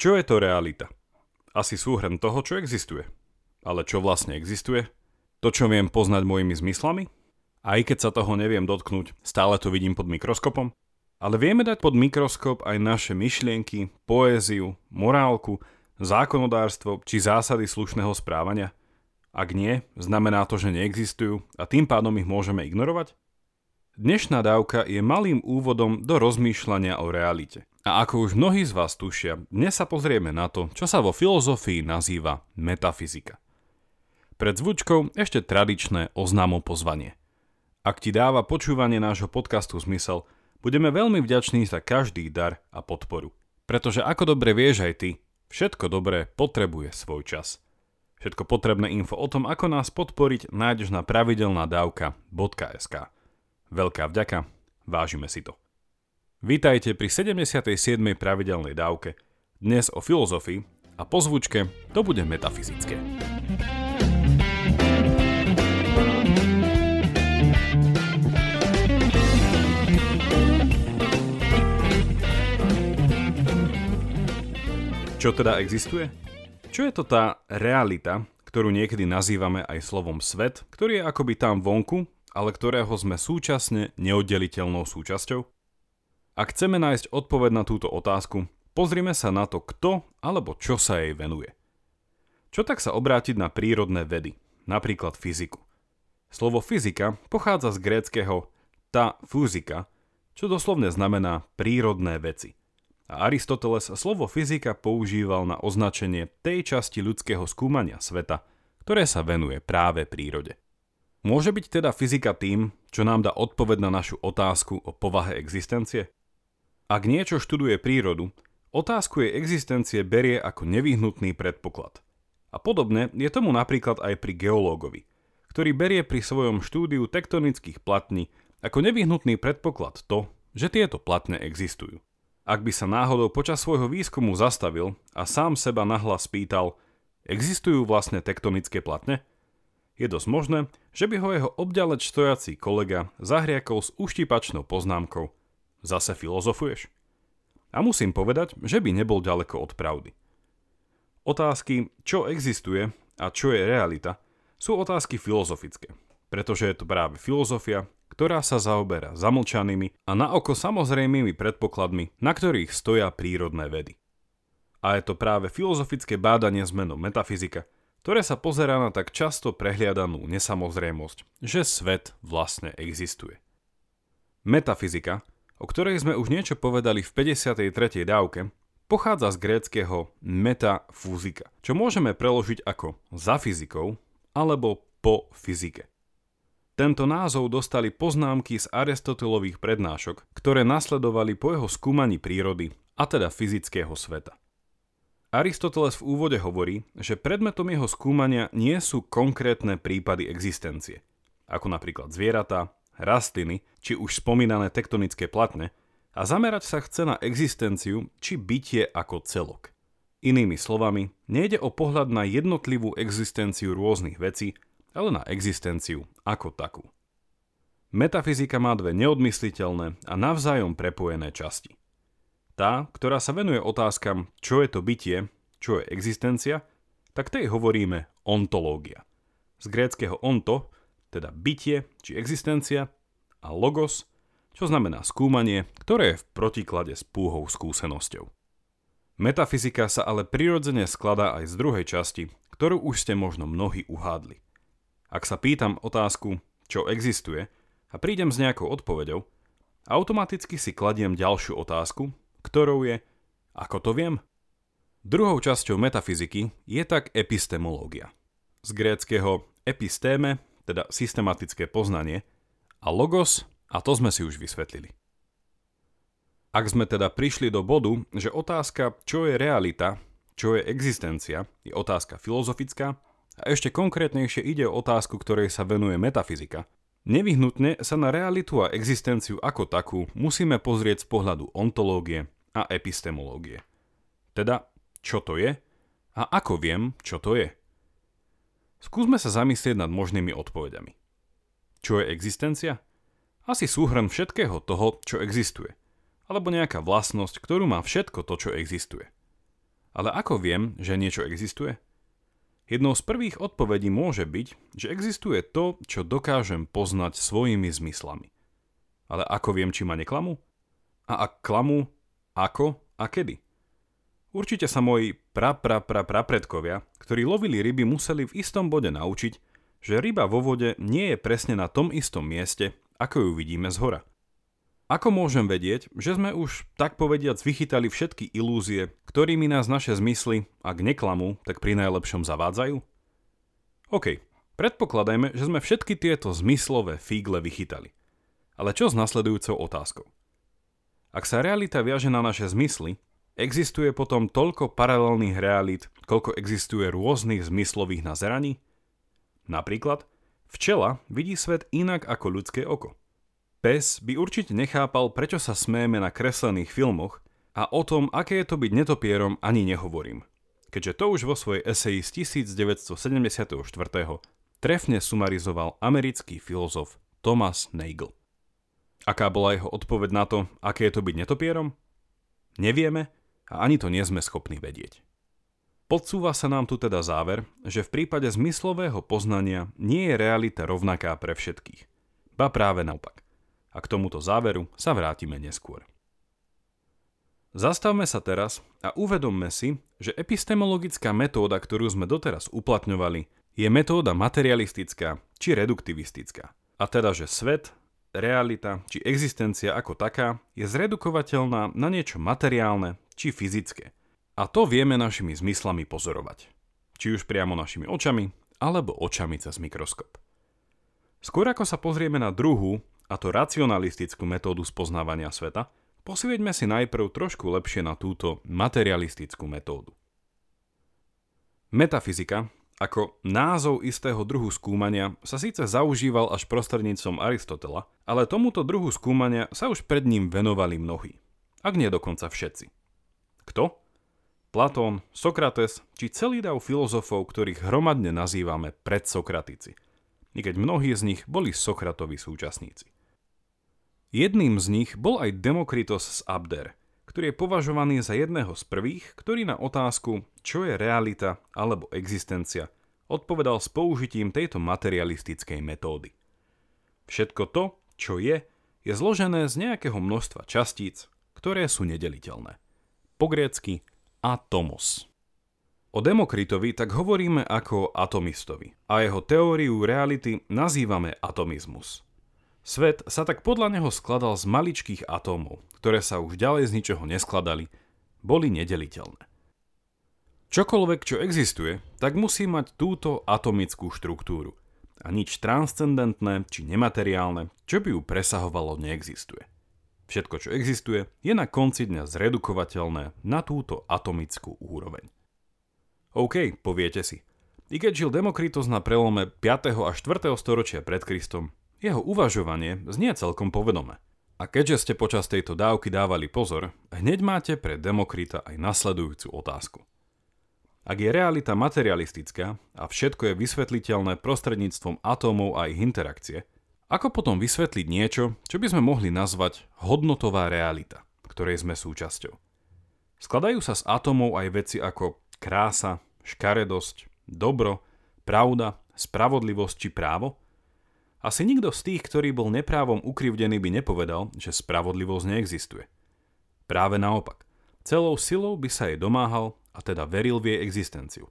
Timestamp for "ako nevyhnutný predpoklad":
120.42-122.02, 128.58-130.02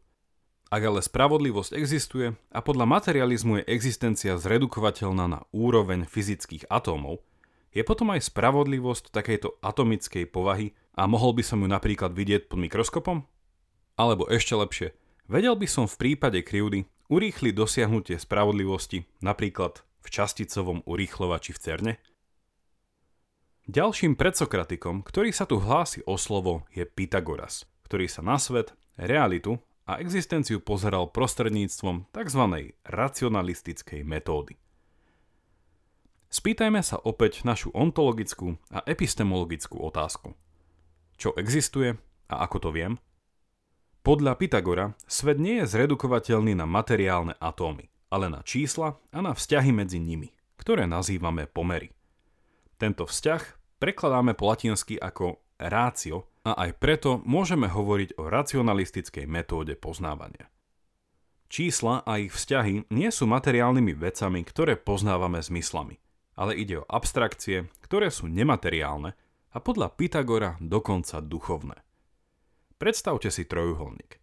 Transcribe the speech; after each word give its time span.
Ak 0.70 0.86
ale 0.86 1.02
spravodlivosť 1.02 1.74
existuje 1.74 2.38
a 2.54 2.60
podľa 2.62 2.86
materializmu 2.86 3.62
je 3.62 3.70
existencia 3.74 4.38
zredukovateľná 4.38 5.26
na 5.26 5.40
úroveň 5.50 6.06
fyzických 6.06 6.70
atómov, 6.70 7.26
je 7.74 7.82
potom 7.82 8.14
aj 8.14 8.30
spravodlivosť 8.30 9.10
takejto 9.10 9.58
atomickej 9.66 10.30
povahy 10.30 10.78
a 10.94 11.10
mohol 11.10 11.34
by 11.34 11.42
som 11.42 11.66
ju 11.66 11.68
napríklad 11.70 12.14
vidieť 12.14 12.46
pod 12.46 12.62
mikroskopom? 12.62 13.26
Alebo 13.98 14.30
ešte 14.30 14.54
lepšie, 14.54 14.88
vedel 15.26 15.58
by 15.58 15.66
som 15.66 15.90
v 15.90 15.98
prípade 15.98 16.38
krivdy 16.46 16.86
urýchli 17.10 17.50
dosiahnutie 17.50 18.22
spravodlivosti, 18.22 19.10
napríklad 19.26 19.82
v 20.06 20.08
časticovom 20.14 20.86
urýchlovači 20.86 21.50
v 21.50 21.62
CERNE? 21.66 21.94
Ďalším 23.70 24.18
predsokratikom, 24.18 25.02
ktorý 25.02 25.34
sa 25.34 25.50
tu 25.50 25.58
hlási 25.58 26.06
o 26.06 26.14
slovo, 26.18 26.70
je 26.74 26.86
Pythagoras, 26.86 27.66
ktorý 27.90 28.06
sa 28.06 28.22
na 28.22 28.38
svet, 28.38 28.74
realitu 28.98 29.62
a 29.90 29.98
existenciu 29.98 30.62
pozeral 30.62 31.10
prostredníctvom 31.10 32.14
tzv. 32.14 32.44
racionalistickej 32.86 34.06
metódy. 34.06 34.54
Spýtajme 36.30 36.86
sa 36.86 37.02
opäť 37.02 37.42
našu 37.42 37.74
ontologickú 37.74 38.54
a 38.70 38.86
epistemologickú 38.86 39.82
otázku. 39.82 40.38
Čo 41.18 41.34
existuje 41.42 41.98
a 42.30 42.36
ako 42.46 42.58
to 42.62 42.70
viem? 42.70 43.02
Podľa 44.06 44.38
Pythagora 44.38 44.94
svet 45.10 45.42
nie 45.42 45.66
je 45.66 45.74
zredukovateľný 45.74 46.54
na 46.54 46.70
materiálne 46.70 47.34
atómy, 47.42 47.90
ale 48.14 48.30
na 48.30 48.46
čísla 48.46 49.02
a 49.10 49.20
na 49.26 49.34
vzťahy 49.34 49.74
medzi 49.74 49.98
nimi, 49.98 50.30
ktoré 50.62 50.86
nazývame 50.86 51.50
pomery. 51.50 51.90
Tento 52.78 53.10
vzťah 53.10 53.42
prekladáme 53.82 54.38
po 54.38 54.54
latinsky 54.54 55.02
ako 55.02 55.42
rácio 55.58 56.30
a 56.50 56.58
aj 56.58 56.82
preto 56.82 57.22
môžeme 57.22 57.70
hovoriť 57.70 58.18
o 58.18 58.26
racionalistickej 58.30 59.26
metóde 59.30 59.78
poznávania. 59.78 60.50
Čísla 61.50 62.06
a 62.06 62.22
ich 62.22 62.34
vzťahy 62.34 62.90
nie 62.94 63.10
sú 63.10 63.26
materiálnymi 63.26 63.94
vecami, 63.98 64.46
ktoré 64.46 64.78
poznávame 64.78 65.42
zmyslami, 65.42 65.98
ale 66.38 66.54
ide 66.58 66.82
o 66.82 66.90
abstrakcie, 66.90 67.70
ktoré 67.82 68.14
sú 68.14 68.30
nemateriálne 68.30 69.18
a 69.50 69.58
podľa 69.58 69.94
Pythagora 69.98 70.62
dokonca 70.62 71.18
duchovné. 71.22 71.78
Predstavte 72.78 73.34
si 73.34 73.50
trojuholník. 73.50 74.22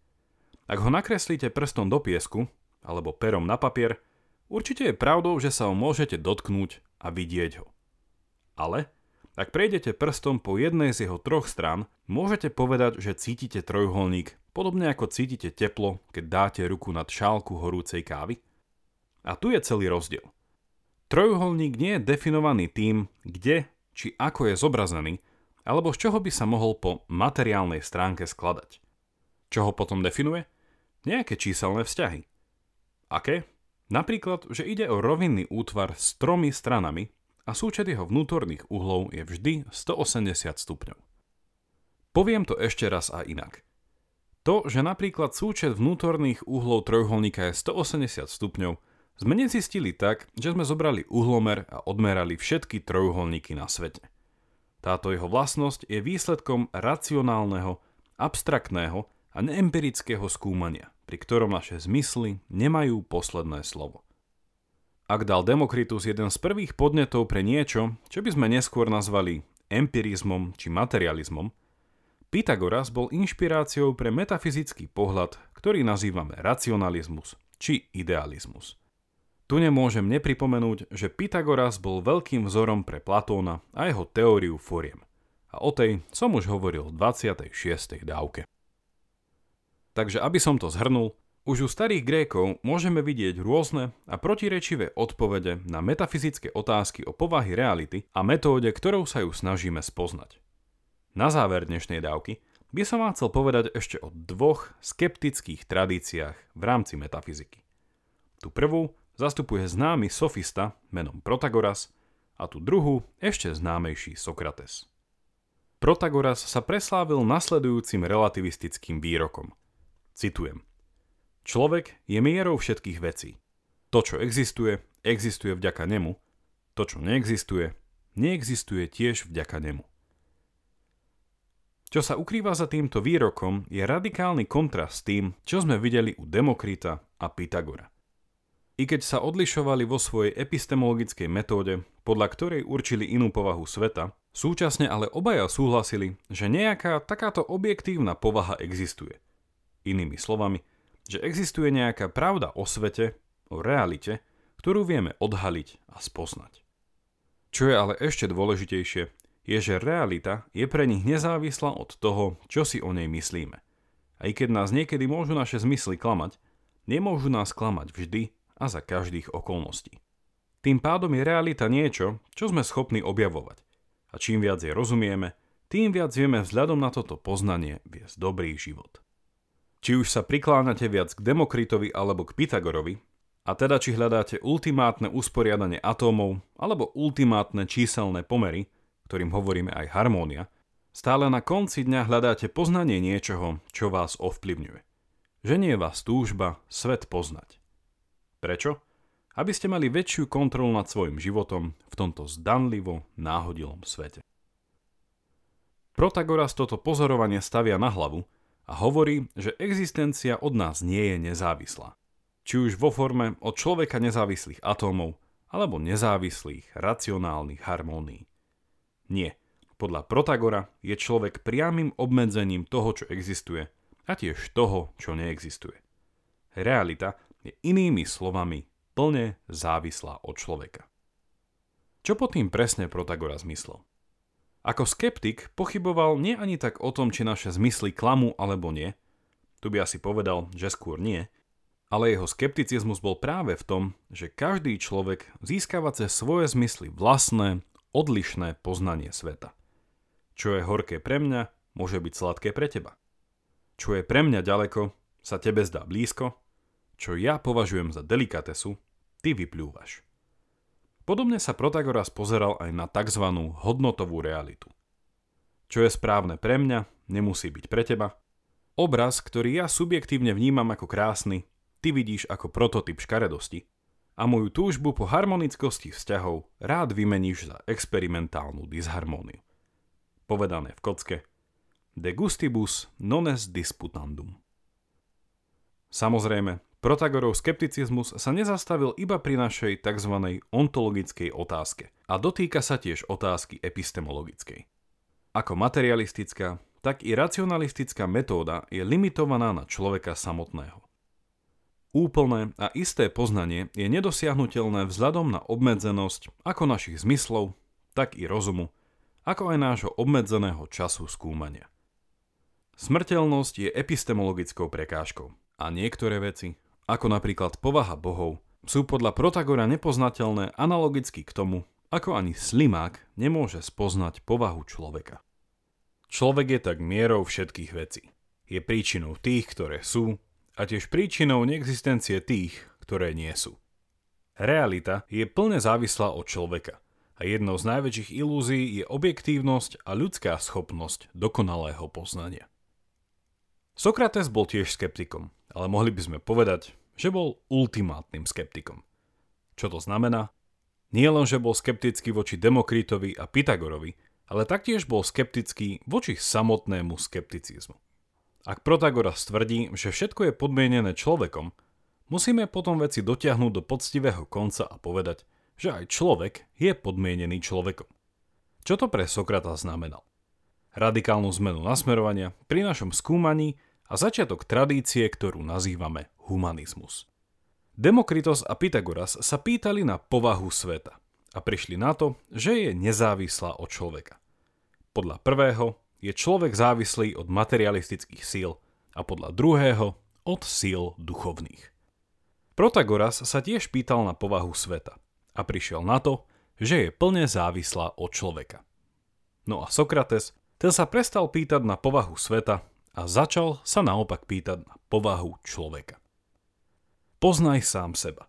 Ak 0.66 0.78
ho 0.82 0.90
nakreslíte 0.90 1.50
prstom 1.50 1.90
do 1.90 1.98
piesku 1.98 2.46
alebo 2.82 3.10
perom 3.14 3.46
na 3.46 3.58
papier, 3.58 3.98
určite 4.46 4.90
je 4.90 4.94
pravdou, 4.94 5.34
že 5.42 5.50
sa 5.50 5.66
ho 5.66 5.74
môžete 5.74 6.18
dotknúť 6.18 6.78
a 7.02 7.10
vidieť 7.10 7.62
ho. 7.62 7.66
Ale 8.56 8.88
ak 9.36 9.52
prejdete 9.52 9.92
prstom 9.92 10.40
po 10.40 10.56
jednej 10.56 10.96
z 10.96 11.04
jeho 11.04 11.20
troch 11.20 11.44
strán, 11.44 11.84
môžete 12.08 12.48
povedať, 12.48 13.04
že 13.04 13.12
cítite 13.12 13.60
trojuholník, 13.60 14.32
podobne 14.56 14.88
ako 14.88 15.12
cítite 15.12 15.52
teplo, 15.52 16.00
keď 16.08 16.24
dáte 16.24 16.62
ruku 16.64 16.88
nad 16.88 17.04
šálku 17.04 17.60
horúcej 17.60 18.00
kávy. 18.00 18.40
A 19.28 19.36
tu 19.36 19.52
je 19.52 19.60
celý 19.60 19.92
rozdiel. 19.92 20.24
Trojuholník 21.12 21.76
nie 21.76 22.00
je 22.00 22.06
definovaný 22.08 22.66
tým, 22.72 23.12
kde 23.28 23.68
či 23.92 24.16
ako 24.16 24.48
je 24.48 24.54
zobrazený, 24.56 25.20
alebo 25.68 25.92
z 25.92 26.08
čoho 26.08 26.16
by 26.16 26.32
sa 26.32 26.48
mohol 26.48 26.72
po 26.80 27.04
materiálnej 27.12 27.84
stránke 27.84 28.24
skladať. 28.24 28.80
Čo 29.52 29.68
ho 29.68 29.72
potom 29.76 30.00
definuje? 30.00 30.48
Nejaké 31.04 31.36
číselné 31.36 31.84
vzťahy. 31.84 32.24
Aké? 33.12 33.44
Napríklad, 33.86 34.50
že 34.50 34.66
ide 34.66 34.90
o 34.90 34.98
rovinný 34.98 35.46
útvar 35.46 35.94
s 35.94 36.18
tromi 36.18 36.50
stranami, 36.50 37.12
a 37.46 37.54
súčet 37.54 37.86
jeho 37.86 38.04
vnútorných 38.04 38.66
uhlov 38.68 39.14
je 39.14 39.22
vždy 39.22 39.54
180 39.70 40.58
stupňov. 40.58 40.98
Poviem 42.10 42.42
to 42.42 42.58
ešte 42.58 42.90
raz 42.90 43.08
a 43.14 43.22
inak. 43.22 43.62
To, 44.46 44.62
že 44.70 44.82
napríklad 44.82 45.34
súčet 45.34 45.74
vnútorných 45.74 46.46
uhlov 46.46 46.86
trojuholníka 46.86 47.50
je 47.50 47.58
180 47.58 48.30
stupňov, 48.30 48.78
sme 49.16 49.34
nezistili 49.34 49.90
tak, 49.90 50.30
že 50.38 50.54
sme 50.54 50.62
zobrali 50.62 51.02
uhlomer 51.10 51.66
a 51.66 51.82
odmerali 51.82 52.38
všetky 52.38 52.84
trojuholníky 52.84 53.56
na 53.58 53.66
svete. 53.66 54.04
Táto 54.84 55.10
jeho 55.10 55.26
vlastnosť 55.26 55.90
je 55.90 55.98
výsledkom 55.98 56.70
racionálneho, 56.70 57.82
abstraktného 58.22 59.10
a 59.34 59.38
neempirického 59.42 60.30
skúmania, 60.30 60.94
pri 61.10 61.18
ktorom 61.18 61.50
naše 61.50 61.82
zmysly 61.82 62.38
nemajú 62.46 63.02
posledné 63.02 63.66
slovo. 63.66 64.05
Ak 65.06 65.22
dal 65.22 65.46
Demokritus 65.46 66.02
jeden 66.02 66.34
z 66.34 66.38
prvých 66.42 66.74
podnetov 66.74 67.30
pre 67.30 67.46
niečo, 67.46 67.94
čo 68.10 68.26
by 68.26 68.34
sme 68.34 68.46
neskôr 68.50 68.90
nazvali 68.90 69.46
empirizmom 69.70 70.58
či 70.58 70.66
materializmom, 70.66 71.54
Pythagoras 72.26 72.90
bol 72.90 73.06
inšpiráciou 73.14 73.94
pre 73.94 74.10
metafyzický 74.10 74.90
pohľad, 74.90 75.38
ktorý 75.54 75.86
nazývame 75.86 76.34
racionalizmus 76.42 77.38
či 77.62 77.86
idealizmus. 77.94 78.74
Tu 79.46 79.62
nemôžem 79.62 80.02
nepripomenúť, 80.10 80.90
že 80.90 81.06
Pythagoras 81.06 81.78
bol 81.78 82.02
veľkým 82.02 82.42
vzorom 82.50 82.82
pre 82.82 82.98
Platóna 82.98 83.62
a 83.78 83.86
jeho 83.86 84.10
teóriu 84.10 84.58
foriem. 84.58 85.06
A 85.54 85.62
o 85.62 85.70
tej 85.70 86.02
som 86.10 86.34
už 86.34 86.50
hovoril 86.50 86.90
v 86.90 86.98
26. 86.98 87.54
dávke. 88.02 88.42
Takže 89.94 90.18
aby 90.18 90.42
som 90.42 90.58
to 90.58 90.66
zhrnul, 90.66 91.14
už 91.46 91.58
u 91.64 91.68
starých 91.70 92.02
Grékov 92.02 92.58
môžeme 92.66 93.06
vidieť 93.06 93.38
rôzne 93.38 93.94
a 94.10 94.18
protirečivé 94.18 94.90
odpovede 94.98 95.62
na 95.70 95.78
metafyzické 95.78 96.50
otázky 96.50 97.06
o 97.06 97.14
povahy 97.14 97.54
reality 97.54 98.02
a 98.10 98.26
metóde, 98.26 98.66
ktorou 98.74 99.06
sa 99.06 99.22
ju 99.22 99.30
snažíme 99.30 99.78
spoznať. 99.78 100.42
Na 101.14 101.30
záver 101.30 101.64
dnešnej 101.64 102.02
dávky 102.02 102.42
by 102.74 102.82
som 102.82 102.98
vám 102.98 103.14
chcel 103.14 103.30
povedať 103.30 103.70
ešte 103.78 103.96
o 104.02 104.10
dvoch 104.10 104.74
skeptických 104.82 105.70
tradíciách 105.70 106.36
v 106.58 106.62
rámci 106.66 106.98
metafyziky. 106.98 107.62
Tu 108.42 108.50
prvú 108.50 108.90
zastupuje 109.14 109.70
známy 109.70 110.10
sofista 110.10 110.74
menom 110.90 111.22
Protagoras 111.22 111.94
a 112.36 112.50
tu 112.50 112.58
druhú 112.58 113.06
ešte 113.22 113.54
známejší 113.54 114.18
Sokrates. 114.18 114.90
Protagoras 115.78 116.42
sa 116.42 116.58
preslávil 116.58 117.22
nasledujúcim 117.22 118.02
relativistickým 118.02 118.98
výrokom. 118.98 119.54
Citujem– 120.12 120.65
Človek 121.46 121.94
je 122.10 122.18
mierou 122.18 122.58
všetkých 122.58 122.98
vecí. 122.98 123.38
To, 123.94 124.02
čo 124.02 124.18
existuje, 124.18 124.82
existuje 125.06 125.54
vďaka 125.54 125.86
nemu. 125.86 126.18
To, 126.74 126.82
čo 126.82 126.98
neexistuje, 126.98 127.70
neexistuje 128.18 128.90
tiež 128.90 129.30
vďaka 129.30 129.62
nemu. 129.62 129.86
Čo 131.86 132.02
sa 132.02 132.18
ukrýva 132.18 132.50
za 132.50 132.66
týmto 132.66 132.98
výrokom 132.98 133.62
je 133.70 133.86
radikálny 133.86 134.50
kontrast 134.50 135.00
s 135.00 135.06
tým, 135.06 135.38
čo 135.46 135.62
sme 135.62 135.78
videli 135.78 136.18
u 136.18 136.26
Demokrita 136.26 136.98
a 136.98 137.26
Pythagora. 137.30 137.94
I 138.76 138.84
keď 138.84 139.06
sa 139.06 139.22
odlišovali 139.22 139.86
vo 139.86 140.02
svojej 140.02 140.34
epistemologickej 140.34 141.30
metóde, 141.30 141.86
podľa 142.02 142.26
ktorej 142.34 142.66
určili 142.66 143.06
inú 143.06 143.30
povahu 143.30 143.62
sveta, 143.64 144.10
súčasne 144.34 144.90
ale 144.90 145.06
obaja 145.14 145.46
súhlasili, 145.46 146.18
že 146.26 146.50
nejaká 146.50 146.98
takáto 147.06 147.46
objektívna 147.46 148.18
povaha 148.18 148.58
existuje. 148.58 149.22
Inými 149.86 150.18
slovami, 150.18 150.60
že 151.06 151.22
existuje 151.22 151.70
nejaká 151.70 152.10
pravda 152.10 152.50
o 152.54 152.66
svete, 152.66 153.18
o 153.50 153.62
realite, 153.62 154.22
ktorú 154.58 154.82
vieme 154.82 155.14
odhaliť 155.22 155.94
a 155.94 156.02
spoznať. 156.02 156.66
Čo 157.54 157.70
je 157.70 157.74
ale 157.74 157.94
ešte 158.02 158.26
dôležitejšie, 158.28 159.02
je, 159.46 159.58
že 159.62 159.78
realita 159.78 160.42
je 160.50 160.66
pre 160.66 160.90
nich 160.90 161.06
nezávislá 161.06 161.70
od 161.70 161.94
toho, 161.96 162.42
čo 162.50 162.66
si 162.66 162.82
o 162.82 162.90
nej 162.90 163.06
myslíme. 163.06 163.62
Aj 164.18 164.30
keď 164.34 164.48
nás 164.50 164.74
niekedy 164.74 165.06
môžu 165.06 165.38
naše 165.38 165.62
zmysly 165.62 165.94
klamať, 165.94 166.42
nemôžu 166.90 167.30
nás 167.30 167.54
klamať 167.54 167.94
vždy 167.94 168.22
a 168.58 168.66
za 168.66 168.82
každých 168.82 169.30
okolností. 169.30 170.02
Tým 170.66 170.82
pádom 170.82 171.14
je 171.14 171.22
realita 171.22 171.70
niečo, 171.70 172.18
čo 172.34 172.50
sme 172.50 172.66
schopní 172.66 172.98
objavovať. 172.98 173.62
A 174.10 174.18
čím 174.18 174.42
viac 174.42 174.58
jej 174.58 174.74
rozumieme, 174.74 175.38
tým 175.70 175.94
viac 175.94 176.10
vieme 176.10 176.42
vzhľadom 176.42 176.82
na 176.82 176.90
toto 176.90 177.14
poznanie 177.14 177.78
viesť 177.86 178.18
dobrý 178.18 178.58
život. 178.58 179.05
Či 179.86 180.02
už 180.02 180.10
sa 180.10 180.26
prikláňate 180.26 180.90
viac 180.90 181.14
k 181.14 181.22
Demokritovi 181.22 181.94
alebo 181.94 182.26
k 182.26 182.34
Pythagorovi, 182.34 182.98
a 183.46 183.54
teda 183.54 183.78
či 183.78 183.94
hľadáte 183.94 184.42
ultimátne 184.42 185.06
usporiadanie 185.06 185.78
atómov 185.78 186.42
alebo 186.58 186.90
ultimátne 186.98 187.70
číselné 187.70 188.26
pomery, 188.26 188.66
ktorým 189.06 189.30
hovoríme 189.30 189.70
aj 189.70 189.94
harmónia, 189.94 190.50
stále 190.90 191.30
na 191.30 191.38
konci 191.38 191.86
dňa 191.86 192.02
hľadáte 192.02 192.50
poznanie 192.50 192.98
niečoho, 192.98 193.62
čo 193.70 193.86
vás 193.86 194.18
ovplyvňuje. 194.18 194.82
Ženie 195.46 195.78
vás 195.78 196.02
túžba 196.02 196.58
svet 196.66 197.06
poznať. 197.06 197.62
Prečo? 198.42 198.82
Aby 199.38 199.54
ste 199.54 199.70
mali 199.70 199.86
väčšiu 199.86 200.26
kontrolu 200.26 200.74
nad 200.74 200.90
svojim 200.90 201.22
životom 201.22 201.78
v 201.86 201.94
tomto 201.94 202.26
zdanlivo 202.26 203.06
náhodilom 203.14 203.86
svete. 203.86 204.18
Protagoras 205.94 206.58
toto 206.58 206.74
pozorovanie 206.74 207.38
stavia 207.38 207.78
na 207.78 207.94
hlavu 207.94 208.26
a 208.66 208.72
hovorí, 208.82 209.30
že 209.38 209.54
existencia 209.62 210.38
od 210.42 210.54
nás 210.58 210.82
nie 210.82 211.14
je 211.14 211.16
nezávislá. 211.22 211.94
Či 212.46 212.70
už 212.70 212.72
vo 212.78 212.90
forme 212.94 213.38
od 213.42 213.54
človeka 213.58 213.98
nezávislých 213.98 214.62
atómov 214.62 215.18
alebo 215.50 215.78
nezávislých 215.78 216.74
racionálnych 216.74 217.62
harmónií. 217.62 218.26
Nie. 219.10 219.38
Podľa 219.76 220.08
Protagora 220.08 220.72
je 220.80 220.96
človek 220.96 221.44
priamým 221.44 221.92
obmedzením 222.00 222.64
toho, 222.64 222.96
čo 222.96 223.04
existuje 223.12 223.68
a 224.08 224.12
tiež 224.16 224.56
toho, 224.56 224.96
čo 224.96 225.12
neexistuje. 225.12 225.76
Realita 226.56 227.20
je 227.44 227.52
inými 227.60 228.08
slovami 228.08 228.64
plne 228.96 229.36
závislá 229.52 230.24
od 230.24 230.34
človeka. 230.40 230.88
Čo 232.00 232.16
po 232.16 232.30
tým 232.32 232.48
presne 232.48 232.88
Protagora 232.88 233.36
zmyslel? 233.36 233.84
Ako 234.66 234.82
skeptik 234.82 235.54
pochyboval 235.54 236.18
nie 236.18 236.34
ani 236.34 236.58
tak 236.58 236.82
o 236.82 236.90
tom, 236.90 237.14
či 237.14 237.22
naše 237.22 237.54
zmysly 237.54 237.94
klamú 237.94 238.34
alebo 238.34 238.74
nie, 238.74 238.98
tu 239.62 239.70
by 239.70 239.86
asi 239.86 240.02
povedal, 240.02 240.50
že 240.58 240.74
skôr 240.74 240.98
nie, 240.98 241.30
ale 241.86 242.10
jeho 242.10 242.26
skepticizmus 242.26 242.98
bol 242.98 243.14
práve 243.14 243.54
v 243.54 243.62
tom, 243.62 243.82
že 244.10 244.26
každý 244.26 244.74
človek 244.82 245.30
získava 245.38 245.94
cez 245.94 246.10
svoje 246.10 246.50
zmysly 246.50 246.90
vlastné, 246.90 247.62
odlišné 247.94 248.58
poznanie 248.58 249.14
sveta. 249.14 249.54
Čo 250.34 250.58
je 250.58 250.66
horké 250.66 250.98
pre 250.98 251.22
mňa, 251.22 251.46
môže 251.78 252.02
byť 252.02 252.12
sladké 252.18 252.50
pre 252.50 252.66
teba. 252.66 252.98
Čo 253.78 253.94
je 253.94 254.02
pre 254.02 254.26
mňa 254.26 254.42
ďaleko, 254.42 254.90
sa 255.22 255.38
tebe 255.38 255.62
zdá 255.62 255.86
blízko, 255.86 256.42
čo 256.98 257.14
ja 257.14 257.38
považujem 257.38 257.94
za 257.94 258.02
delikatesu, 258.02 258.74
ty 259.22 259.30
vyplúvaš. 259.30 260.05
Podobne 261.06 261.38
sa 261.38 261.54
Protagoras 261.54 262.10
pozeral 262.10 262.58
aj 262.58 262.70
na 262.74 262.90
tzv. 262.90 263.22
hodnotovú 263.62 264.18
realitu. 264.18 264.66
Čo 265.70 265.86
je 265.86 265.90
správne 265.94 266.34
pre 266.34 266.58
mňa, 266.58 266.82
nemusí 267.06 267.46
byť 267.46 267.64
pre 267.70 267.86
teba. 267.86 268.18
Obraz, 268.74 269.22
ktorý 269.22 269.62
ja 269.62 269.66
subjektívne 269.70 270.34
vnímam 270.34 270.66
ako 270.74 270.90
krásny, 270.90 271.46
ty 271.78 271.94
vidíš 271.94 272.26
ako 272.26 272.50
prototyp 272.50 272.98
škaredosti 272.98 273.70
a 274.18 274.26
moju 274.26 274.50
túžbu 274.50 274.98
po 274.98 275.06
harmonickosti 275.06 275.94
vzťahov 275.94 276.50
rád 276.58 276.90
vymeníš 276.90 277.54
za 277.54 277.56
experimentálnu 277.70 278.66
disharmóniu. 278.66 279.38
Povedané 280.26 280.74
v 280.74 280.80
kocke, 280.82 281.18
de 281.94 282.10
gustibus 282.18 282.90
non 282.98 283.30
est 283.30 283.54
disputandum. 283.54 284.34
Samozrejme, 285.86 286.58
Protagorov 286.86 287.34
skepticizmus 287.34 288.14
sa 288.14 288.30
nezastavil 288.30 288.94
iba 288.94 289.18
pri 289.18 289.34
našej 289.34 289.82
tzv. 289.82 290.38
ontologickej 290.54 291.34
otázke 291.34 291.90
a 292.06 292.14
dotýka 292.14 292.62
sa 292.62 292.78
tiež 292.78 293.10
otázky 293.10 293.58
epistemologickej. 293.58 294.70
Ako 295.34 295.58
materialistická, 295.58 296.62
tak 296.86 297.02
i 297.02 297.18
racionalistická 297.18 298.06
metóda 298.06 298.70
je 298.70 298.86
limitovaná 298.86 299.50
na 299.50 299.66
človeka 299.66 300.14
samotného. 300.14 300.78
Úplné 301.90 302.54
a 302.54 302.70
isté 302.78 303.10
poznanie 303.10 303.66
je 303.74 303.90
nedosiahnutelné 303.90 304.86
vzhľadom 304.86 305.34
na 305.34 305.42
obmedzenosť 305.42 306.30
ako 306.46 306.70
našich 306.70 307.02
zmyslov, 307.02 307.58
tak 307.98 308.14
i 308.14 308.30
rozumu, 308.30 308.70
ako 309.26 309.50
aj 309.50 309.58
nášho 309.58 309.90
obmedzeného 309.98 310.70
času 310.70 311.10
skúmania. 311.10 311.66
Smrteľnosť 312.78 313.54
je 313.58 313.74
epistemologickou 313.74 314.70
prekážkou 314.70 315.34
a 315.58 315.66
niektoré 315.74 316.22
veci, 316.22 316.54
ako 316.86 317.06
napríklad 317.10 317.58
povaha 317.58 317.98
bohov, 317.98 318.38
sú 318.66 318.82
podľa 318.82 319.14
Protagora 319.14 319.66
nepoznateľné 319.70 320.54
analogicky 320.58 321.22
k 321.22 321.30
tomu, 321.30 321.62
ako 321.94 322.18
ani 322.18 322.34
slimák 322.34 322.98
nemôže 323.14 323.62
spoznať 323.62 324.26
povahu 324.26 324.66
človeka. 324.66 325.22
Človek 326.10 326.46
je 326.58 326.60
tak 326.62 326.78
mierou 326.82 327.22
všetkých 327.22 327.72
vecí. 327.74 328.10
Je 328.46 328.62
príčinou 328.62 329.18
tých, 329.18 329.46
ktoré 329.50 329.82
sú, 329.82 330.18
a 330.56 330.64
tiež 330.64 330.88
príčinou 330.88 331.44
neexistencie 331.44 332.22
tých, 332.24 332.56
ktoré 332.82 333.12
nie 333.12 333.30
sú. 333.36 333.58
Realita 334.38 335.04
je 335.10 335.26
plne 335.28 335.60
závislá 335.60 336.12
od 336.12 336.24
človeka 336.24 336.80
a 337.16 337.24
jednou 337.24 337.56
z 337.56 337.64
najväčších 337.64 338.10
ilúzií 338.12 338.80
je 338.80 338.84
objektívnosť 338.84 339.84
a 339.88 339.96
ľudská 339.96 340.36
schopnosť 340.36 341.08
dokonalého 341.16 341.88
poznania. 341.88 342.48
Sokrates 343.76 344.32
bol 344.32 344.48
tiež 344.48 344.72
skeptikom, 344.72 345.28
ale 345.52 345.68
mohli 345.68 345.92
by 345.92 346.00
sme 346.00 346.18
povedať, 346.18 346.72
že 346.96 347.12
bol 347.12 347.44
ultimátnym 347.52 348.24
skeptikom. 348.24 348.80
Čo 349.52 349.68
to 349.68 349.84
znamená? 349.84 350.32
Nie 350.96 351.12
len, 351.12 351.28
že 351.28 351.36
bol 351.36 351.52
skeptický 351.52 352.08
voči 352.08 352.40
Demokritovi 352.40 353.12
a 353.20 353.28
Pythagorovi, 353.28 353.92
ale 354.32 354.48
taktiež 354.48 354.88
bol 354.88 355.04
skeptický 355.04 355.84
voči 355.84 356.16
samotnému 356.16 356.96
skepticizmu. 356.96 357.76
Ak 358.48 358.64
Protagoras 358.64 359.28
tvrdí, 359.28 359.68
že 359.76 359.92
všetko 359.92 360.30
je 360.30 360.32
podmienené 360.32 360.96
človekom, 360.96 361.52
musíme 362.08 362.48
potom 362.48 362.80
veci 362.80 363.04
dotiahnuť 363.04 363.52
do 363.52 363.60
poctivého 363.60 364.24
konca 364.24 364.64
a 364.64 364.80
povedať, 364.80 365.28
že 365.60 365.76
aj 365.76 365.92
človek 365.92 366.48
je 366.56 366.72
podmienený 366.72 367.44
človekom. 367.44 367.92
Čo 368.64 368.80
to 368.80 368.86
pre 368.88 369.04
Sokrata 369.04 369.52
znamenal? 369.52 370.00
Radikálnu 370.76 371.28
zmenu 371.28 371.60
nasmerovania 371.60 372.32
pri 372.48 372.64
našom 372.64 372.92
skúmaní 372.92 373.60
a 373.86 373.94
začiatok 373.94 374.46
tradície, 374.46 375.06
ktorú 375.06 375.42
nazývame 375.42 376.10
humanizmus. 376.26 377.06
Demokritos 377.76 378.40
a 378.42 378.56
Pythagoras 378.56 379.20
sa 379.20 379.36
pýtali 379.36 379.84
na 379.84 380.00
povahu 380.00 380.48
sveta 380.48 380.96
a 381.36 381.38
prišli 381.44 381.76
na 381.76 381.92
to, 381.92 382.16
že 382.32 382.56
je 382.56 382.70
nezávislá 382.72 383.60
od 383.60 383.68
človeka. 383.68 384.16
Podľa 384.96 385.20
prvého 385.20 385.76
je 386.00 386.16
človek 386.16 386.56
závislý 386.56 387.12
od 387.20 387.28
materialistických 387.28 388.24
síl 388.24 388.56
a 388.96 389.04
podľa 389.04 389.36
druhého 389.36 389.92
od 390.24 390.40
síl 390.42 390.96
duchovných. 390.96 391.68
Protagoras 392.56 393.20
sa 393.20 393.44
tiež 393.44 393.68
pýtal 393.68 394.08
na 394.08 394.16
povahu 394.16 394.56
sveta 394.56 394.96
a 395.36 395.40
prišiel 395.44 395.84
na 395.84 396.00
to, 396.00 396.24
že 396.56 396.88
je 396.88 396.96
plne 396.96 397.28
závislá 397.28 398.00
od 398.00 398.08
človeka. 398.08 398.64
No 399.44 399.60
a 399.60 399.68
Sokrates, 399.68 400.32
ten 400.56 400.72
sa 400.72 400.88
prestal 400.88 401.28
pýtať 401.28 401.60
na 401.60 401.76
povahu 401.76 402.16
sveta 402.16 402.64
a 402.96 403.04
začal 403.04 403.60
sa 403.62 403.84
naopak 403.84 404.24
pýtať 404.24 404.64
na 404.64 404.74
povahu 404.88 405.36
človeka. 405.44 406.00
Poznaj 407.20 407.62
sám 407.62 407.92
seba. 407.92 408.26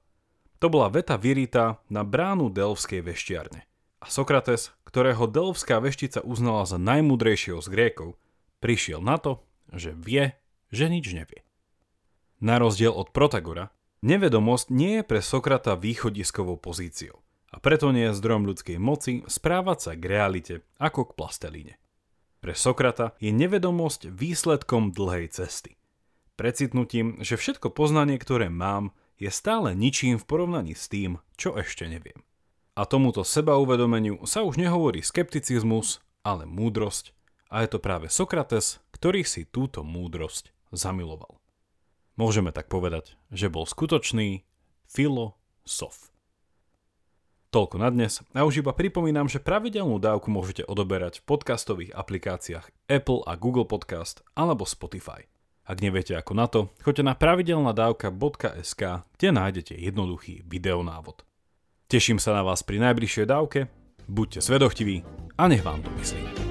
To 0.60 0.68
bola 0.68 0.92
veta 0.92 1.16
vyrita 1.16 1.80
na 1.88 2.04
bránu 2.04 2.52
Delvskej 2.52 3.00
veštiarne. 3.00 3.64
A 4.04 4.06
Sokrates, 4.12 4.76
ktorého 4.84 5.26
Delvská 5.26 5.80
veštica 5.80 6.22
uznala 6.22 6.68
za 6.68 6.76
najmudrejšieho 6.78 7.64
z 7.64 7.68
Grékov, 7.72 8.20
prišiel 8.62 9.02
na 9.02 9.18
to, 9.18 9.42
že 9.74 9.96
vie, 9.96 10.36
že 10.70 10.92
nič 10.92 11.16
nevie. 11.16 11.48
Na 12.38 12.62
rozdiel 12.62 12.94
od 12.94 13.10
Protagora, 13.10 13.74
nevedomosť 14.06 14.68
nie 14.70 15.02
je 15.02 15.04
pre 15.08 15.22
Sokrata 15.26 15.74
východiskovou 15.74 16.60
pozíciou 16.60 17.24
a 17.52 17.58
preto 17.58 17.90
nie 17.96 18.12
je 18.12 18.18
zdrojom 18.18 18.46
ľudskej 18.46 18.78
moci 18.78 19.24
správať 19.26 19.78
sa 19.80 19.92
k 19.96 20.04
realite 20.06 20.54
ako 20.78 21.10
k 21.10 21.16
plastelíne. 21.16 21.74
Pre 22.48 22.56
Sokrata 22.56 23.12
je 23.20 23.28
nevedomosť 23.36 24.08
výsledkom 24.08 24.96
dlhej 24.96 25.36
cesty. 25.36 25.76
Precitnutím, 26.40 27.20
že 27.20 27.36
všetko 27.36 27.76
poznanie, 27.76 28.16
ktoré 28.16 28.48
mám, 28.48 28.96
je 29.20 29.28
stále 29.28 29.76
ničím 29.76 30.16
v 30.16 30.24
porovnaní 30.24 30.72
s 30.72 30.88
tým, 30.88 31.20
čo 31.36 31.60
ešte 31.60 31.92
neviem. 31.92 32.24
A 32.72 32.88
tomuto 32.88 33.28
sebauvedomeniu 33.28 34.24
sa 34.24 34.48
už 34.48 34.64
nehovorí 34.64 35.04
skepticizmus, 35.04 36.00
ale 36.24 36.48
múdrosť, 36.48 37.12
a 37.52 37.68
je 37.68 37.76
to 37.76 37.84
práve 37.84 38.08
Sokrates, 38.08 38.80
ktorý 38.96 39.28
si 39.28 39.44
túto 39.44 39.84
múdrosť 39.84 40.56
zamiloval. 40.72 41.44
Môžeme 42.16 42.56
tak 42.56 42.72
povedať, 42.72 43.20
že 43.28 43.52
bol 43.52 43.68
skutočný 43.68 44.48
filosof. 44.88 46.16
Toľko 47.58 47.82
na 47.82 47.90
dnes 47.90 48.22
a 48.38 48.46
už 48.46 48.62
iba 48.62 48.70
pripomínam, 48.70 49.26
že 49.26 49.42
pravidelnú 49.42 49.98
dávku 49.98 50.30
môžete 50.30 50.62
odoberať 50.70 51.26
v 51.26 51.34
podcastových 51.34 51.90
aplikáciách 51.90 52.70
Apple 52.86 53.26
a 53.26 53.34
Google 53.34 53.66
Podcast 53.66 54.22
alebo 54.38 54.62
Spotify. 54.62 55.26
Ak 55.66 55.82
neviete 55.82 56.14
ako 56.14 56.38
na 56.38 56.46
to, 56.46 56.70
choďte 56.86 57.02
na 57.02 57.18
pravidelnadavka.sk, 57.18 58.82
kde 59.18 59.30
nájdete 59.34 59.74
jednoduchý 59.74 60.46
videonávod. 60.46 61.26
Teším 61.90 62.22
sa 62.22 62.38
na 62.38 62.46
vás 62.46 62.62
pri 62.62 62.78
najbližšej 62.78 63.26
dávke, 63.26 63.74
buďte 64.06 64.46
svedochtiví 64.46 65.02
a 65.42 65.50
nech 65.50 65.66
vám 65.66 65.82
to 65.82 65.90
myslí. 65.98 66.47